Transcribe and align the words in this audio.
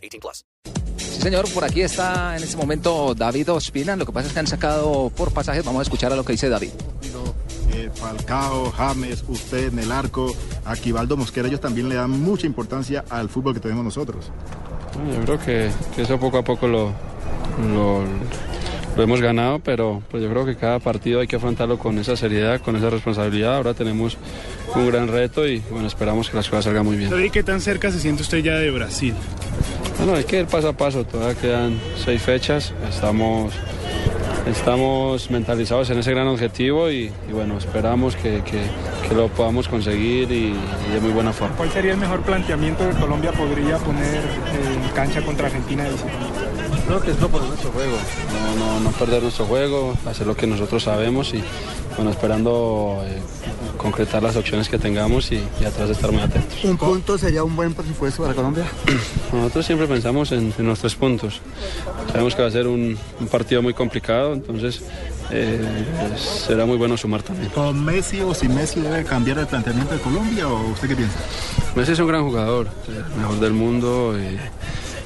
18 0.00 0.20
plus. 0.20 0.44
Sí, 0.96 1.22
señor, 1.22 1.50
por 1.52 1.64
aquí 1.64 1.82
está 1.82 2.36
en 2.36 2.42
este 2.42 2.56
momento 2.56 3.14
David 3.14 3.52
Ospina. 3.52 3.96
Lo 3.96 4.06
que 4.06 4.12
pasa 4.12 4.28
es 4.28 4.32
que 4.32 4.38
han 4.40 4.46
sacado 4.46 5.10
por 5.14 5.32
pasajes. 5.32 5.64
Vamos 5.64 5.80
a 5.80 5.82
escuchar 5.82 6.12
a 6.12 6.16
lo 6.16 6.24
que 6.24 6.32
dice 6.32 6.48
David. 6.48 6.70
Eh, 7.72 7.88
Falcao, 7.94 8.72
James, 8.72 9.24
usted 9.28 9.72
en 9.72 9.78
el 9.78 9.92
arco, 9.92 10.34
Aquivaldo 10.64 11.16
Mosquera, 11.16 11.46
ellos 11.46 11.60
también 11.60 11.88
le 11.88 11.94
dan 11.94 12.10
mucha 12.10 12.46
importancia 12.46 13.04
al 13.08 13.28
fútbol 13.28 13.54
que 13.54 13.60
tenemos 13.60 13.84
nosotros. 13.84 14.30
Yo 15.14 15.20
creo 15.22 15.38
que, 15.38 15.70
que 15.94 16.02
eso 16.02 16.18
poco 16.18 16.38
a 16.38 16.42
poco 16.42 16.66
lo, 16.66 16.92
lo, 17.72 18.02
lo 18.96 19.02
hemos 19.02 19.20
ganado, 19.20 19.60
pero 19.60 20.02
pues 20.10 20.20
yo 20.22 20.28
creo 20.28 20.44
que 20.44 20.56
cada 20.56 20.80
partido 20.80 21.20
hay 21.20 21.28
que 21.28 21.36
afrontarlo 21.36 21.78
con 21.78 21.96
esa 21.98 22.16
seriedad, 22.16 22.60
con 22.60 22.74
esa 22.74 22.90
responsabilidad. 22.90 23.56
Ahora 23.56 23.72
tenemos 23.72 24.18
un 24.74 24.86
gran 24.88 25.06
reto 25.06 25.46
y 25.46 25.60
bueno, 25.70 25.86
esperamos 25.86 26.28
que 26.28 26.36
las 26.36 26.48
cosas 26.48 26.64
salgan 26.64 26.84
muy 26.84 26.96
bien. 26.96 27.10
David, 27.10 27.30
¿qué 27.30 27.42
tan 27.44 27.60
cerca 27.60 27.92
se 27.92 28.00
siente 28.00 28.22
usted 28.22 28.38
ya 28.38 28.54
de 28.56 28.70
Brasil? 28.72 29.14
Bueno, 30.00 30.14
hay 30.16 30.24
que 30.24 30.40
ir 30.40 30.46
paso 30.46 30.68
a 30.68 30.72
paso, 30.72 31.04
todavía 31.04 31.38
quedan 31.38 31.78
seis 32.02 32.22
fechas, 32.22 32.72
estamos, 32.88 33.52
estamos 34.46 35.30
mentalizados 35.30 35.90
en 35.90 35.98
ese 35.98 36.10
gran 36.12 36.26
objetivo 36.26 36.90
y, 36.90 37.12
y 37.28 37.32
bueno, 37.32 37.58
esperamos 37.58 38.16
que, 38.16 38.42
que- 38.42 38.90
que 39.08 39.14
lo 39.16 39.26
podamos 39.26 39.66
conseguir 39.66 40.30
y, 40.30 40.54
y 40.88 40.92
de 40.94 41.00
muy 41.00 41.10
buena 41.10 41.32
forma. 41.32 41.56
¿Cuál 41.56 41.70
sería 41.72 41.90
el 41.92 41.98
mejor 41.98 42.20
planteamiento 42.22 42.88
que 42.88 42.94
Colombia 42.96 43.32
podría 43.32 43.76
poner 43.78 44.20
en 44.54 44.88
cancha 44.94 45.20
contra 45.22 45.46
Argentina 45.48 45.82
de? 45.82 45.90
Creo 46.86 47.00
que 47.02 47.10
es 47.10 47.16
proponer 47.16 47.48
nuestro 47.48 47.70
juego, 47.72 47.96
no, 48.56 48.64
no, 48.64 48.80
no 48.80 48.90
perder 48.92 49.20
nuestro 49.22 49.46
juego, 49.46 49.94
hacer 50.06 50.26
lo 50.28 50.36
que 50.36 50.46
nosotros 50.46 50.84
sabemos 50.84 51.34
y 51.34 51.42
bueno, 52.00 52.12
esperando 52.12 53.02
eh, 53.04 53.18
concretar 53.76 54.22
las 54.22 54.34
opciones 54.34 54.70
que 54.70 54.78
tengamos 54.78 55.30
y, 55.32 55.42
y 55.60 55.64
atrás 55.66 55.90
estar 55.90 56.10
muy 56.10 56.22
atentos. 56.22 56.64
¿Un 56.64 56.78
punto 56.78 57.18
sería 57.18 57.44
un 57.44 57.54
buen 57.54 57.74
presupuesto 57.74 58.22
para 58.22 58.32
Colombia? 58.34 58.64
Nosotros 59.34 59.66
siempre 59.66 59.86
pensamos 59.86 60.32
en, 60.32 60.50
en 60.56 60.66
los 60.66 60.78
tres 60.78 60.94
puntos. 60.94 61.42
Sabemos 62.10 62.34
que 62.34 62.40
va 62.40 62.48
a 62.48 62.50
ser 62.50 62.66
un, 62.66 62.96
un 63.20 63.26
partido 63.28 63.60
muy 63.60 63.74
complicado, 63.74 64.32
entonces 64.32 64.80
eh, 65.30 65.60
pues, 66.08 66.22
será 66.22 66.64
muy 66.64 66.78
bueno 66.78 66.96
sumar 66.96 67.22
también. 67.22 67.50
¿Con 67.50 67.84
Messi 67.84 68.22
o 68.22 68.32
sin 68.32 68.54
Messi 68.54 68.80
debe 68.80 69.04
cambiar 69.04 69.38
el 69.38 69.46
planteamiento 69.46 69.92
de 69.92 70.00
Colombia 70.00 70.48
o 70.48 70.70
usted 70.70 70.88
qué 70.88 70.96
piensa? 70.96 71.18
Messi 71.76 71.92
es 71.92 71.98
un 71.98 72.08
gran 72.08 72.24
jugador, 72.24 72.66
el 72.88 73.20
mejor 73.20 73.40
del 73.40 73.52
mundo, 73.52 74.14
eh, 74.18 74.38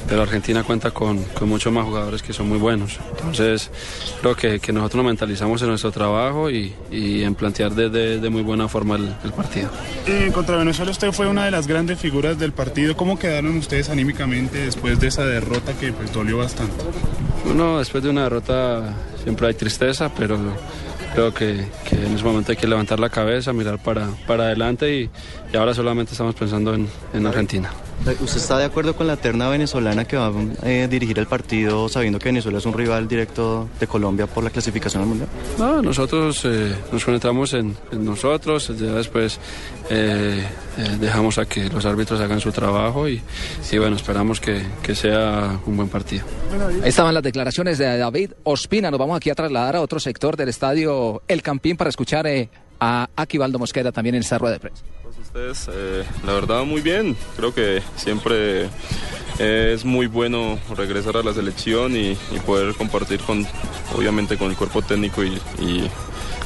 pero 0.08 0.22
Argentina 0.22 0.62
cuenta 0.62 0.90
con, 0.90 1.22
con 1.24 1.48
muchos 1.48 1.72
más 1.72 1.84
jugadores 1.84 2.22
que 2.22 2.32
son 2.32 2.48
muy 2.48 2.58
buenos. 2.58 2.98
Entonces 3.16 3.70
creo 4.20 4.34
que, 4.36 4.60
que 4.60 4.72
nosotros 4.72 5.02
nos 5.02 5.06
mentalizamos 5.10 5.62
en 5.62 5.68
nuestro 5.68 5.90
trabajo 5.92 6.50
y, 6.50 6.74
y 6.90 7.22
en 7.22 7.34
plantear 7.34 7.72
de, 7.74 7.88
de- 7.90 8.20
de 8.20 8.30
muy 8.30 8.42
buena 8.42 8.68
forma 8.68 8.96
el, 8.96 9.14
el 9.24 9.32
partido. 9.32 9.70
Eh, 10.06 10.30
contra 10.34 10.56
Venezuela 10.56 10.90
usted 10.90 11.12
fue 11.12 11.26
una 11.26 11.44
de 11.44 11.50
las 11.50 11.66
grandes 11.66 11.98
figuras 11.98 12.38
del 12.38 12.52
partido. 12.52 12.96
¿Cómo 12.96 13.18
quedaron 13.18 13.56
ustedes 13.56 13.88
anímicamente 13.90 14.58
después 14.58 15.00
de 15.00 15.08
esa 15.08 15.24
derrota 15.24 15.72
que 15.74 15.92
pues, 15.92 16.12
dolió 16.12 16.38
bastante? 16.38 16.74
Bueno, 17.44 17.78
después 17.78 18.02
de 18.04 18.10
una 18.10 18.24
derrota 18.24 18.94
siempre 19.22 19.46
hay 19.48 19.54
tristeza, 19.54 20.10
pero 20.14 20.38
creo 21.14 21.32
que, 21.32 21.64
que 21.88 21.94
en 21.96 22.14
ese 22.14 22.24
momento 22.24 22.52
hay 22.52 22.56
que 22.56 22.66
levantar 22.66 22.98
la 23.00 23.08
cabeza, 23.10 23.52
mirar 23.52 23.78
para, 23.82 24.08
para 24.26 24.44
adelante 24.44 24.94
y, 24.94 25.10
y 25.52 25.56
ahora 25.56 25.74
solamente 25.74 26.12
estamos 26.12 26.34
pensando 26.34 26.74
en, 26.74 26.88
en 27.12 27.26
Argentina. 27.26 27.70
¿Usted 28.20 28.36
está 28.36 28.58
de 28.58 28.64
acuerdo 28.64 28.94
con 28.94 29.06
la 29.06 29.16
terna 29.16 29.48
venezolana 29.48 30.04
que 30.04 30.16
va 30.16 30.26
a 30.26 30.32
eh, 30.68 30.88
dirigir 30.88 31.18
el 31.18 31.26
partido 31.26 31.88
sabiendo 31.88 32.18
que 32.18 32.28
Venezuela 32.28 32.58
es 32.58 32.66
un 32.66 32.74
rival 32.74 33.08
directo 33.08 33.68
de 33.80 33.86
Colombia 33.86 34.26
por 34.26 34.44
la 34.44 34.50
clasificación 34.50 35.02
al 35.02 35.08
Mundial? 35.08 35.28
No, 35.58 35.80
nosotros 35.80 36.42
eh, 36.44 36.74
nos 36.92 37.04
concentramos 37.04 37.54
en, 37.54 37.74
en 37.92 38.04
nosotros, 38.04 38.68
ya 38.78 38.92
después 38.92 39.38
eh, 39.88 40.44
eh, 40.76 40.96
dejamos 41.00 41.38
a 41.38 41.46
que 41.46 41.68
los 41.70 41.84
árbitros 41.86 42.20
hagan 42.20 42.40
su 42.40 42.52
trabajo 42.52 43.08
y, 43.08 43.22
y 43.72 43.78
bueno, 43.78 43.96
esperamos 43.96 44.40
que, 44.40 44.62
que 44.82 44.94
sea 44.94 45.58
un 45.66 45.76
buen 45.76 45.88
partido. 45.88 46.24
Ahí 46.82 46.88
estaban 46.88 47.14
las 47.14 47.22
declaraciones 47.22 47.78
de 47.78 47.96
David 47.96 48.32
Ospina. 48.44 48.90
Nos 48.90 49.00
vamos 49.00 49.16
aquí 49.16 49.30
a 49.30 49.34
trasladar 49.34 49.76
a 49.76 49.80
otro 49.80 49.98
sector 49.98 50.36
del 50.36 50.50
estadio 50.50 51.22
El 51.26 51.42
Campín 51.42 51.76
para 51.76 51.90
escuchar 51.90 52.26
eh, 52.26 52.50
a 52.86 53.08
Aquivaldo 53.16 53.58
Mosquera 53.58 53.92
también 53.92 54.14
en 54.16 54.20
esta 54.22 54.36
rueda 54.36 54.54
de 54.54 54.60
prensa. 54.60 54.82
Pues 55.02 55.16
ustedes, 55.18 55.70
eh, 55.72 56.04
la 56.26 56.32
verdad, 56.34 56.64
muy 56.64 56.82
bien. 56.82 57.16
Creo 57.36 57.54
que 57.54 57.82
siempre 57.96 58.64
eh, 59.38 59.72
es 59.74 59.84
muy 59.86 60.06
bueno 60.06 60.58
regresar 60.76 61.16
a 61.16 61.22
la 61.22 61.32
selección 61.32 61.96
y, 61.96 62.10
y 62.10 62.38
poder 62.44 62.74
compartir 62.74 63.20
con, 63.20 63.46
obviamente, 63.96 64.36
con 64.36 64.50
el 64.50 64.56
cuerpo 64.56 64.82
técnico 64.82 65.24
y, 65.24 65.34
y- 65.60 65.90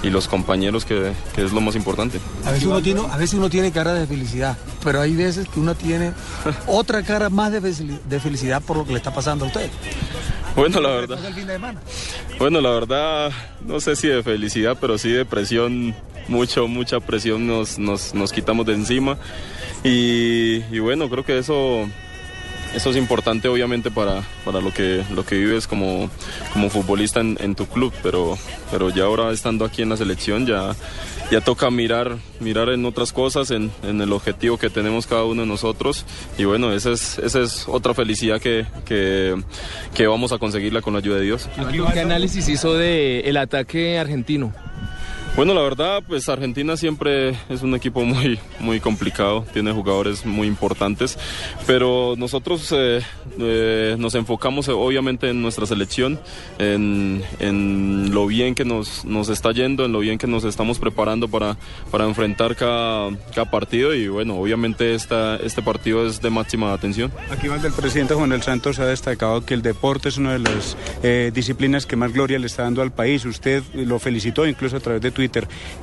y 0.01 0.11
los 0.11 0.29
compañeros, 0.29 0.85
que, 0.85 1.13
que 1.35 1.43
es 1.45 1.53
lo 1.53 1.61
más 1.61 1.75
importante. 1.75 2.21
A 2.45 2.53
veces, 2.53 2.67
uno 2.69 2.81
tiene, 2.81 3.01
a 3.11 3.17
veces 3.17 3.35
uno 3.37 3.51
tiene 3.51 3.73
cara 3.73 3.93
de 3.95 4.07
felicidad, 4.07 4.57
pero 4.85 5.01
hay 5.01 5.17
veces 5.17 5.49
que 5.49 5.59
uno 5.59 5.75
tiene 5.75 6.13
otra 6.69 7.03
cara 7.03 7.29
más 7.31 7.51
de, 7.51 7.61
fel- 7.61 7.99
de 8.05 8.21
felicidad 8.21 8.63
por 8.63 8.77
lo 8.77 8.85
que 8.85 8.93
le 8.93 8.99
está 8.99 9.13
pasando 9.13 9.45
a 9.45 9.49
usted. 9.49 9.69
Bueno, 10.55 10.81
la 10.81 10.91
verdad. 10.91 11.17
Pasa 11.17 11.27
el 11.29 11.35
fin 11.35 11.49
de 11.49 11.55
semana. 11.55 11.81
Bueno, 12.39 12.61
la 12.61 12.71
verdad, 12.71 13.33
no 13.67 13.81
sé 13.81 13.97
si 13.97 14.07
de 14.07 14.23
felicidad, 14.23 14.77
pero 14.81 14.99
sí 14.99 15.11
de 15.11 15.25
presión, 15.25 15.97
mucho, 16.29 16.69
mucha 16.69 17.01
presión 17.01 17.47
nos, 17.47 17.79
nos, 17.79 18.15
nos 18.15 18.33
quitamos 18.33 18.67
de 18.67 18.75
encima. 18.75 19.19
Y, 19.85 20.63
y 20.71 20.79
bueno, 20.79 21.09
creo 21.09 21.25
que 21.25 21.39
eso, 21.39 21.89
eso 22.75 22.91
es 22.91 22.97
importante 22.97 23.49
obviamente 23.49 23.91
para, 23.91 24.23
para 24.45 24.61
lo, 24.61 24.73
que, 24.73 25.05
lo 25.15 25.25
que 25.25 25.37
vives 25.37 25.67
como, 25.67 26.11
como 26.53 26.71
futbolista 26.71 27.21
en, 27.21 27.37
en 27.41 27.55
tu 27.55 27.67
club, 27.67 27.93
pero, 28.03 28.37
pero 28.71 28.91
ya 28.91 29.05
ahora 29.05 29.31
estando 29.31 29.65
aquí 29.65 29.83
en 29.83 29.89
la 29.89 29.97
selección 29.97 30.47
ya, 30.47 30.75
ya 31.31 31.41
toca 31.41 31.71
mirar, 31.71 32.17
mirar 32.41 32.71
en 32.71 32.85
otras 32.87 33.13
cosas, 33.13 33.51
en, 33.51 33.71
en 33.83 34.01
el 34.01 34.13
objetivo 34.13 34.59
que 34.59 34.69
tenemos 34.69 35.07
cada 35.07 35.25
uno 35.25 35.43
de 35.43 35.49
nosotros. 35.49 36.05
Y 36.39 36.45
bueno, 36.45 36.73
esa 36.73 36.91
es, 36.91 37.19
esa 37.19 37.41
es 37.41 37.67
otra 37.69 37.95
felicidad 37.95 38.41
que, 38.41 38.67
que, 38.85 39.37
que 39.95 40.07
vamos 40.07 40.33
a 40.33 40.39
conseguirla 40.39 40.83
con 40.83 40.95
la 40.95 40.99
ayuda 40.99 41.17
de 41.17 41.23
Dios. 41.23 41.49
¿Qué 41.93 42.01
análisis 42.01 42.49
hizo 42.49 42.75
del 42.75 43.25
el 43.25 43.37
ataque 43.37 43.99
argentino? 43.99 44.53
Bueno, 45.39 45.55
la 45.55 45.63
verdad, 45.63 46.03
pues 46.05 46.29
Argentina 46.29 46.77
siempre 46.77 47.29
es 47.49 47.63
un 47.63 47.73
equipo 47.77 48.03
muy, 48.05 48.41
muy 48.59 48.81
complicado, 48.81 49.47
tiene 49.53 49.71
jugadores 49.71 50.27
muy 50.27 50.49
importantes, 50.49 51.17
pero 51.65 52.15
nosotros 52.19 52.75
eh, 52.77 53.03
eh, 53.39 53.95
nos 54.01 54.17
enfocamos 54.17 54.67
eh, 54.67 54.73
obviamente 54.73 55.31
en 55.31 55.41
nuestra 55.41 55.65
selección, 55.65 56.19
en, 56.59 57.23
en 57.39 58.13
lo 58.13 58.27
bien 58.27 58.57
que 58.57 58.65
nos, 58.65 59.05
nos 59.05 59.29
está 59.29 59.53
yendo, 59.53 59.85
en 59.85 59.93
lo 59.93 60.01
bien 60.01 60.19
que 60.19 60.27
nos 60.27 60.43
estamos 60.43 60.81
preparando 60.81 61.29
para, 61.29 61.57
para 61.93 62.07
enfrentar 62.07 62.57
cada, 62.57 63.17
cada 63.33 63.49
partido 63.49 63.95
y 63.95 64.09
bueno, 64.09 64.35
obviamente 64.35 64.93
esta, 64.93 65.37
este 65.37 65.63
partido 65.63 66.05
es 66.05 66.21
de 66.21 66.31
máxima 66.31 66.73
atención. 66.73 67.13
Aquí 67.31 67.47
va 67.47 67.59
el 67.65 67.73
presidente 67.73 68.15
Juan 68.15 68.31
del 68.31 68.43
Santos 68.43 68.81
ha 68.81 68.87
destacado 68.87 69.47
que 69.47 69.55
el 69.55 69.63
deporte 69.63 70.09
es 70.09 70.17
una 70.17 70.33
de 70.33 70.41
las 70.41 70.77
eh, 71.05 71.31
disciplinas 71.33 71.87
que 71.87 71.95
más 71.95 72.13
gloria 72.13 72.41
le 72.41 72.49
está 72.49 72.65
dando 72.65 72.83
al 72.83 72.91
país. 72.91 73.25
Usted 73.25 73.63
lo 73.75 74.01
felicitó 74.01 74.45
incluso 74.45 74.79
a 74.79 74.81
través 74.81 75.01
de 75.01 75.13
Twitter. 75.13 75.28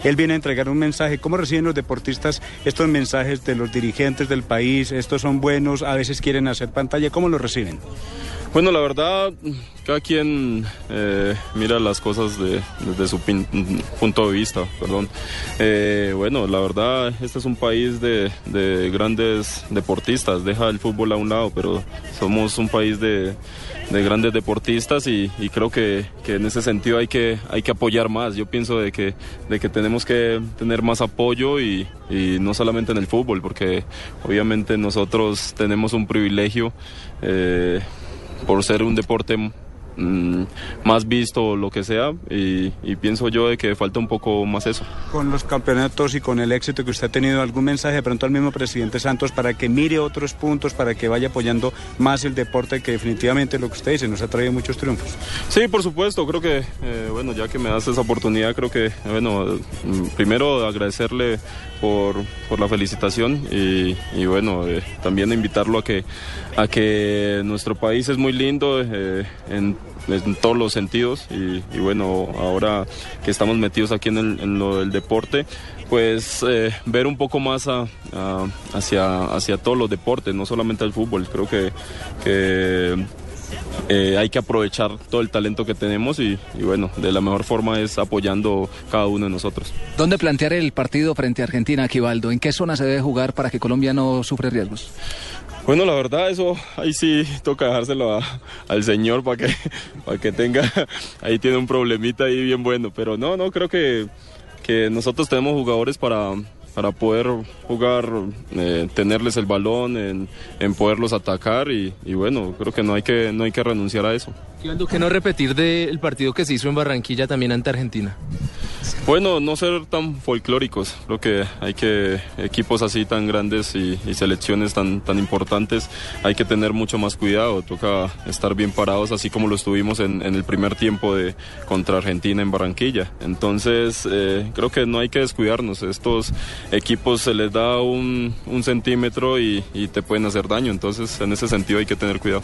Él 0.04 0.16
viene 0.16 0.34
a 0.34 0.36
entregar 0.36 0.70
un 0.70 0.78
mensaje. 0.78 1.18
¿Cómo 1.18 1.38
reciben 1.38 1.66
los 1.66 1.76
deportistas 1.76 2.42
estos 2.66 2.88
mensajes 2.88 3.46
de 3.46 3.56
los 3.56 3.72
dirigentes 3.72 4.30
del 4.30 4.44
país? 4.44 4.92
¿Estos 4.92 5.22
son 5.22 5.42
buenos? 5.42 5.84
¿A 5.84 5.96
veces 5.96 6.22
quieren 6.22 6.48
hacer 6.48 6.70
pantalla? 6.70 7.10
¿Cómo 7.10 7.30
lo 7.30 7.38
reciben? 7.38 7.80
Bueno, 8.56 8.72
la 8.72 8.80
verdad, 8.80 9.34
cada 9.86 10.00
quien 10.00 10.66
eh, 10.90 11.36
mira 11.56 11.78
las 11.78 12.00
cosas 12.00 12.40
de- 12.40 12.62
desde 12.88 13.10
su 13.10 13.20
pin- 13.20 13.46
punto 14.00 14.32
de 14.32 14.38
vista, 14.38 14.64
perdón. 14.80 15.10
Eh, 15.60 16.14
bueno, 16.16 16.48
la 16.48 16.60
verdad, 16.62 17.14
este 17.22 17.40
es 17.40 17.44
un 17.44 17.58
país 17.58 18.00
de, 18.00 18.32
de 18.46 18.90
grandes 18.92 19.66
deportistas, 19.72 20.46
deja 20.46 20.70
el 20.70 20.80
fútbol 20.80 21.12
a 21.12 21.18
un 21.18 21.28
lado, 21.28 21.52
pero 21.54 21.84
somos 22.18 22.58
un 22.58 22.70
país 22.70 23.02
de, 23.02 23.34
de 23.90 24.04
grandes 24.04 24.32
deportistas 24.32 25.06
y, 25.08 25.30
creo 25.54 25.70
que, 25.70 26.06
que 26.24 26.36
en 26.36 26.46
ese 26.46 26.62
sentido 26.62 26.98
hay 26.98 27.08
que, 27.08 27.38
hay 27.50 27.62
que 27.62 27.72
apoyar 27.72 28.08
más. 28.08 28.38
Yo 28.38 28.46
pienso 28.46 28.80
de 28.80 28.94
que, 28.94 29.16
de 29.50 29.60
que 29.60 29.68
tenemos 29.68 30.06
que 30.06 30.40
tener 30.58 30.82
más 30.82 31.02
apoyo 31.02 31.60
y, 31.60 31.86
y 32.10 32.38
no 32.40 32.54
solamente 32.54 32.94
en 32.94 33.00
el 33.00 33.08
fútbol, 33.08 33.42
porque 33.42 33.84
obviamente 34.24 34.78
nosotros 34.78 35.54
tenemos 35.58 35.92
un 35.92 36.08
privilegio. 36.08 36.72
eh, 37.22 37.82
por 38.46 38.64
ser 38.64 38.84
un 38.84 38.96
deporte 38.96 39.52
mm, 39.98 40.44
más 40.84 41.08
visto 41.08 41.50
o 41.50 41.56
lo 41.56 41.70
que 41.70 41.84
sea 41.84 42.14
y, 42.30 42.74
y 42.84 42.96
pienso 42.96 43.30
yo 43.30 43.50
de 43.50 43.58
que 43.58 43.76
falta 43.76 44.00
un 44.00 44.08
poco 44.08 44.46
más 44.46 44.68
eso. 44.68 44.86
Con 45.12 45.32
los 45.32 45.44
campeonatos 45.44 46.16
y 46.16 46.22
con 46.22 46.40
el 46.40 46.52
éxito 46.52 46.84
que 46.84 46.92
usted 46.92 47.08
ha 47.08 47.12
tenido, 47.12 47.42
¿algún 47.42 47.66
mensaje 47.66 47.96
de 47.96 48.04
pronto 48.04 48.26
al 48.26 48.32
mismo 48.32 48.52
presidente 48.52 49.00
Santos 49.00 49.32
para 49.32 49.54
que 49.54 49.70
mire 49.70 50.00
otros 50.00 50.34
puntos, 50.34 50.74
para 50.74 50.96
que 50.96 51.08
vaya 51.08 51.30
apoyando 51.30 51.74
más 51.98 52.24
el 52.26 52.36
deporte 52.36 52.82
que 52.82 52.92
definitivamente 52.92 53.60
lo 53.60 53.68
que 53.68 53.74
usted 53.74 53.92
dice 53.94 54.08
nos 54.08 54.22
ha 54.22 54.28
traído 54.28 54.52
muchos 54.52 54.78
triunfos? 54.78 55.16
Sí, 55.50 55.68
por 55.68 55.84
supuesto, 55.84 56.26
creo 56.26 56.42
que, 56.42 56.64
eh, 56.84 57.10
bueno, 57.12 57.34
ya 57.34 57.48
que 57.48 57.60
me 57.60 57.70
das 57.70 57.88
esa 57.88 58.02
oportunidad, 58.02 58.56
creo 58.56 58.70
que, 58.70 58.92
bueno, 59.06 59.46
mm, 59.84 60.08
primero 60.16 60.66
agradecerle 60.66 61.40
por, 61.82 62.16
por 62.50 62.60
la 62.60 62.68
felicitación 62.68 63.48
y, 63.52 63.96
y 64.16 64.26
bueno, 64.26 64.68
eh, 64.68 64.82
también 65.04 65.32
invitarlo 65.32 65.80
a 65.80 65.84
que, 65.84 66.04
a 66.56 66.68
que 66.68 67.42
nuestro 67.44 67.76
país 67.76 68.10
es 68.10 68.18
muy 68.18 68.34
lindo 68.34 68.82
eh, 68.82 69.26
en, 69.50 69.78
en 70.08 70.36
todos 70.36 70.56
los 70.58 70.74
sentidos 70.74 71.26
y, 71.32 71.62
bueno, 71.80 72.28
ahora 72.40 72.86
que 73.24 73.32
estamos 73.32 73.58
metidos 73.58 73.92
aquí 73.92 74.10
en, 74.10 74.18
el, 74.18 74.40
en 74.40 74.60
lo 74.60 74.80
del 74.80 74.92
deporte, 74.92 75.46
pues 75.90 76.44
eh, 76.48 76.72
ver 76.86 77.08
un 77.08 77.18
poco 77.18 77.40
más 77.40 77.68
a- 77.68 77.88
a- 78.14 78.48
hacia, 78.74 79.26
hacia 79.26 79.58
todos 79.58 79.78
los 79.78 79.90
deportes, 79.90 80.34
no 80.36 80.46
solamente 80.46 80.84
el 80.84 80.94
fútbol. 80.94 81.28
Creo 81.28 81.48
que, 81.50 81.72
eh, 83.90 84.18
hay 84.18 84.30
que 84.30 84.40
aprovechar 84.40 84.98
todo 85.10 85.22
el 85.22 85.30
talento 85.30 85.66
que 85.66 85.76
tenemos 85.76 86.20
y, 86.20 86.38
bueno, 86.60 86.90
de 86.98 87.12
la 87.12 87.22
mejor 87.22 87.44
forma 87.44 87.80
es 87.80 87.98
apoyando 88.00 88.70
cada 88.92 89.06
uno 89.06 89.26
de 89.26 89.32
nosotros. 89.32 89.72
¿Dónde 89.98 90.18
plantear 90.18 90.54
el 90.54 90.72
partido 90.72 91.14
frente 91.14 91.42
a 91.42 91.46
Argentina, 91.46 91.84
Aquivaldo? 91.84 92.32
¿En 92.32 92.40
qué 92.40 92.52
zona 92.52 92.76
se 92.76 92.84
debe 92.86 93.02
jugar 93.02 93.34
para 93.34 93.50
que 93.52 93.60
Colombia 93.60 93.94
no 93.94 94.24
sufre 94.24 94.50
riesgos? 94.50 94.90
Bueno, 95.66 95.84
la 95.86 95.94
verdad, 95.96 96.30
eso 96.30 96.56
ahí 96.78 96.94
sí 96.94 97.24
toca 97.44 97.66
dejárselo 97.66 98.14
a- 98.18 98.40
al 98.68 98.84
señor 98.84 99.24
para 99.24 99.38
que, 99.38 99.56
para 100.06 100.18
que 100.20 100.32
tenga, 100.32 100.62
ahí 101.22 101.40
tiene 101.40 101.58
un 101.58 101.66
problemita 101.66 102.26
ahí 102.26 102.44
bien 102.44 102.62
bueno, 102.64 102.92
pero 102.96 103.18
no, 103.18 103.36
no, 103.36 103.50
creo 103.52 103.68
que, 103.68 104.08
que 104.64 104.90
nosotros 104.92 105.28
tenemos 105.28 105.54
jugadores 105.54 105.98
para, 105.98 106.34
para 106.76 106.92
poder 106.92 107.28
jugar, 107.68 108.06
eh, 108.52 108.88
tenerles 108.94 109.38
el 109.38 109.46
balón, 109.48 109.98
en, 109.98 110.28
en 110.60 110.76
poderlos 110.76 111.14
atacar 111.14 111.72
y, 111.72 111.94
bueno, 112.14 112.54
creo 112.60 112.72
que 112.72 112.84
no 112.84 112.94
hay 112.94 113.02
que, 113.02 113.32
no 113.34 113.44
hay 113.46 113.52
que 113.52 113.64
renunciar 113.64 114.06
a 114.06 114.14
eso. 114.14 114.32
¿qué 114.88 115.00
no 115.00 115.10
repetir 115.10 115.56
del 115.56 116.00
partido 116.00 116.34
que 116.34 116.46
se 116.46 116.54
hizo 116.54 116.70
en 116.70 116.76
Barranquilla 116.76 117.26
también 117.26 117.52
ante 117.52 117.72
Argentina? 117.72 118.16
Bueno, 119.06 119.40
no 119.40 119.56
ser 119.56 119.86
tan 119.86 120.16
folclóricos. 120.16 120.96
Creo 121.06 121.20
que 121.20 121.44
hay 121.62 121.74
que 121.74 122.20
equipos 122.38 122.82
así 122.82 123.06
tan 123.06 123.28
grandes 123.28 123.76
y, 123.76 123.98
selecciones 124.14 124.74
tan, 124.74 125.02
tan 125.02 125.20
importantes, 125.20 125.90
hay 126.24 126.36
que 126.36 126.46
tener 126.46 126.74
mucho 126.74 126.98
más 126.98 127.16
cuidado. 127.16 127.62
Toca 127.62 128.12
estar 128.26 128.56
bien 128.56 128.72
parados, 128.72 129.12
así 129.12 129.30
como 129.30 129.48
lo 129.48 129.56
estuvimos 129.56 130.00
en, 130.00 130.22
el 130.22 130.44
primer 130.44 130.76
tiempo 130.76 131.16
de 131.16 131.36
contra 131.68 131.98
Argentina 131.98 132.42
en 132.42 132.52
Barranquilla. 132.52 133.12
Entonces, 133.20 134.08
eh, 134.12 134.52
creo 134.56 134.70
que 134.70 134.86
no 134.86 135.00
hay 135.00 135.10
que 135.10 135.20
descuidarnos. 135.20 135.84
Estos 135.84 136.34
equipos 136.72 137.22
se 137.22 137.34
les 137.34 137.52
da 137.52 137.82
un, 137.82 138.34
centímetro 138.64 139.40
y 139.40 139.62
te 139.94 140.02
pueden 140.02 140.26
hacer 140.26 140.48
daño. 140.48 140.72
Entonces, 140.72 141.22
en 141.22 141.32
ese 141.32 141.48
sentido 141.48 141.80
hay 141.80 141.86
que 141.86 141.96
tener 141.96 142.20
cuidado. 142.20 142.42